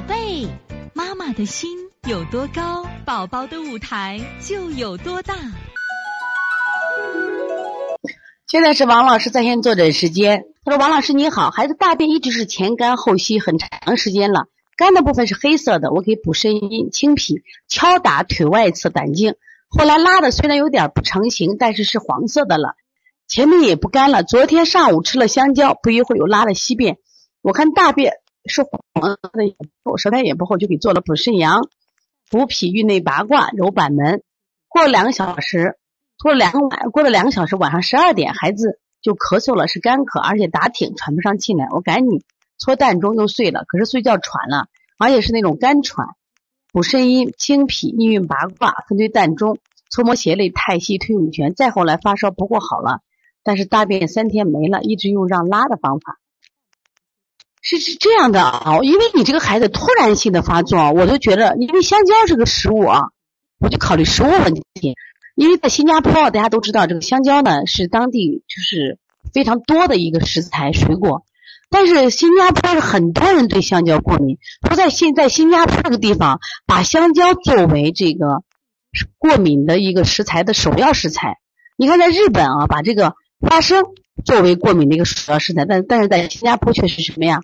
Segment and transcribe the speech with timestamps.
[0.00, 0.48] 宝贝，
[0.94, 1.76] 妈妈的心
[2.08, 5.34] 有多高，宝宝的舞台就有多大。
[8.46, 10.44] 现在是王老师在线坐诊时间。
[10.64, 19.34] 他说：“王老师你好，孩子大便一直是前干后稀，很长时间了，干的部分是黑色的，我给补肾阴清脾，敲打腿外侧胆经。
[19.68, 22.72] 后来拉的虽然有点不成形，但是是黄色的了，
[23.28, 24.22] 前面也不干了。
[24.22, 26.96] 昨天上午吃了香蕉，不一会儿又拉了稀便，
[27.42, 28.80] 我看大便。”是黄
[29.32, 31.68] 的，舌苔也不厚，就给做了补肾阳、
[32.30, 34.22] 补脾、运内八卦、揉板门。
[34.68, 35.76] 过了两个小时，
[36.22, 41.66] 过了两个晚，过了两个小时，晚上十二点，孩子就咳嗽了，是干咳，而且打挺，喘不上气来。
[41.70, 42.22] 我赶紧
[42.56, 46.06] 搓膻中，又睡了，可是睡觉喘了，而且是那种干喘。
[46.72, 49.58] 补肾阴、清脾、逆运八卦，分推膻中，
[49.90, 51.52] 搓摩胁肋、太溪、推涌泉。
[51.52, 53.00] 再后来发烧不过好了，
[53.42, 56.19] 但是大便三天没了，一直用让拉的方法。
[57.78, 63.00] 是是这样的啊，因为你这个孩子突然性的发作，我就觉得，因为香蕉是个食物啊，
[63.60, 64.64] 我就考虑食物问题。
[65.36, 68.98] 因为在新加坡，大家都知道这个香蕉呢是当地就是
[69.32, 71.24] 非常多的一个食材水果，
[71.70, 78.42] 但是新加坡是很多人对香蕉过敏，说在现在新加坡这个地方把香蕉作为这个
[79.16, 81.36] 过敏的一个食材的首要食材。
[81.76, 83.84] 你看在日本啊，把这个花生
[84.24, 87.40] 作为过敏的一个首要食材，但但是在新加坡却是什么呀？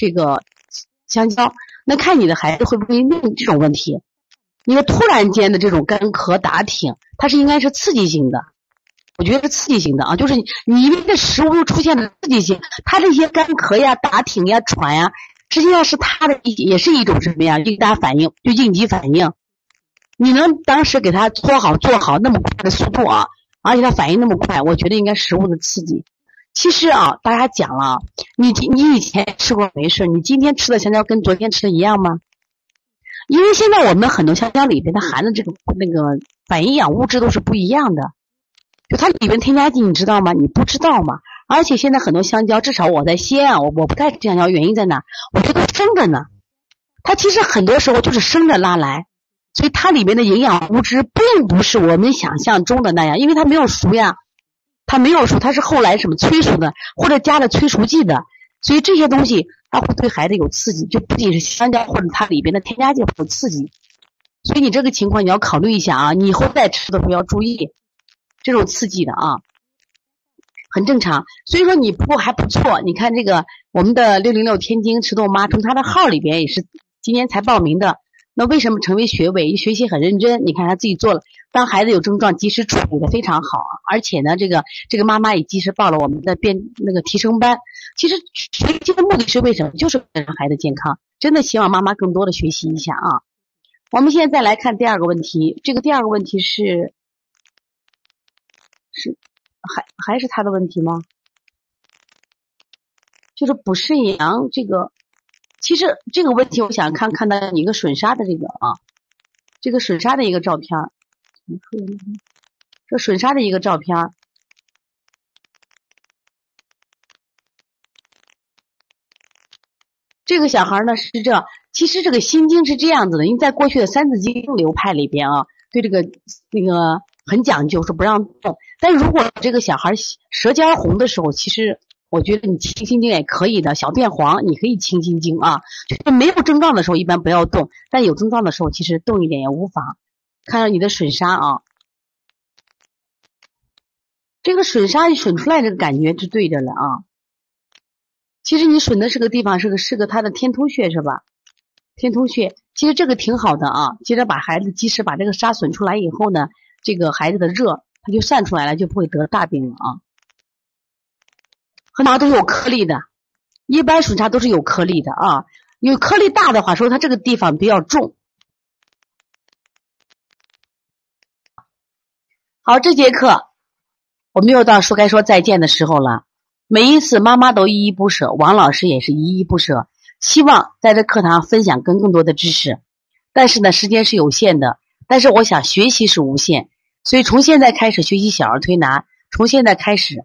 [0.00, 0.42] 这个
[1.06, 1.52] 香蕉，
[1.84, 4.00] 那看你的孩子会不会那这种问题？
[4.64, 8.46] 你说突然间的这种干咳打挺，它是应该是刺激性的，
[9.18, 15.12] 我觉得是刺激性的啊，就是你因为这食物又出现了刺激性，它这些干咳呀、打挺呀、喘呀，
[15.50, 17.58] 实际上是它的一也是一种什么呀？
[17.58, 19.32] 应答反应，就应急反应。
[20.16, 23.26] 你能当时给他搓好做好那么快的速度啊，
[23.60, 26.06] 而且他反应那么快，我觉得应该食物的刺激。
[26.52, 28.02] 其实啊，大家讲了，
[28.36, 32.18] 你你以前吃过没事，你今天吃的香蕉跟昨天吃的一样吗？
[33.28, 36.18] 因为现在我们很多香蕉里边它含的这个那个
[36.48, 38.02] 反营养物质都是不一样的，
[38.88, 40.32] 就它里边添加剂你知道吗？
[40.32, 41.20] 你不知道吗？
[41.46, 45.02] 而且现在很多香蕉，至少我在西安，我我不太吃香蕉，原因在哪？
[45.32, 46.24] 我觉得生着呢，
[47.04, 49.06] 它其实很多时候就是生着拉来，
[49.54, 54.16] 所以它里面的营养物质并不是我们想象中的那样，因为它没有熟呀。
[54.90, 58.24] 它没有熟，它是后来什么催熟的，或者加了催熟剂的，
[58.60, 63.70] 所以这些东西它会对孩子有刺激，就不仅是香蕉或者它里边的添加剂有刺激，
[64.42, 67.70] 所以你这个情况你要考虑一下啊，你以后再吃的时候要注意
[68.42, 69.36] 这种刺激的啊，
[70.72, 71.24] 很正常。
[71.46, 76.66] 所以说你不过还不错，你看这个我们的六零六天津池豆妈从她的号里边也是
[77.00, 77.98] 今年才报名的。
[78.32, 79.56] 那为什么成为学委？
[79.56, 80.46] 学习很认真。
[80.46, 87.58] 你看他自己做了，当孩子有症状及时处理的非常好，而且呢，这个这个妈妈也及时报了我们的变那个提升班。
[87.96, 89.72] 其实学习的目的是为什么？
[89.72, 90.98] 就是为了让孩子健康。
[91.18, 93.22] 真的希望妈妈更多的学习一下啊。
[93.90, 96.94] 我们现在再来看第二个问题，这个第二个问题是
[98.92, 99.18] 是
[99.60, 101.02] 还还是他的问题吗？
[103.34, 104.92] 就是补肾阳这个。
[105.60, 108.80] 其实这个问题，我想看看到你一个损伤的这个啊，
[109.60, 110.90] 这个损伤的一个照片儿，
[112.88, 114.10] 这损伤的一个照片儿。
[120.24, 126.02] 这个小孩呢是这，其实这个心经是这样子的，因为在过去的三字经流派里边啊，对这个
[126.50, 128.56] 那个很讲究，说不让动。
[128.80, 129.92] 但如果这个小孩
[130.30, 131.78] 舌尖红的时候，其实。
[132.10, 135.62] 我觉得你清心经也可以的，小便黄你可以清心经啊。
[135.88, 139.96] 就是没有症状的时候一般不要动，但有症状的时候其实动一点也无妨。
[140.44, 141.62] 看到你的损沙啊，
[144.42, 147.04] 这个损沙一损出来，这个感觉是对着了啊。
[148.42, 151.22] 其实你损的这个地方是个是个他的天突穴是吧？
[151.94, 153.96] 天突穴，其实这个挺好的啊。
[154.04, 156.48] 接着把孩子及时把这个沙损出来以后呢，
[156.82, 160.00] 这个孩子的热他就散出来了，就不会得大病了啊。
[162.02, 163.02] 很多都有颗粒的，
[163.66, 165.44] 一般损沙都是有颗粒的啊。
[165.80, 168.14] 有颗粒大的话，说它这个地方比较重。
[172.62, 173.48] 好，这节课
[174.32, 176.24] 我们又到说该说再见的时候了。
[176.68, 179.86] 每一次妈妈都依依不舍，王老师也是依依不舍，
[180.20, 182.80] 希望在这课堂分享更更多的知识。
[183.34, 186.70] 但是呢，时间是有限的，但是我想学习是无限，
[187.04, 190.24] 所以从现在开始学习小儿推拿，从现在开始。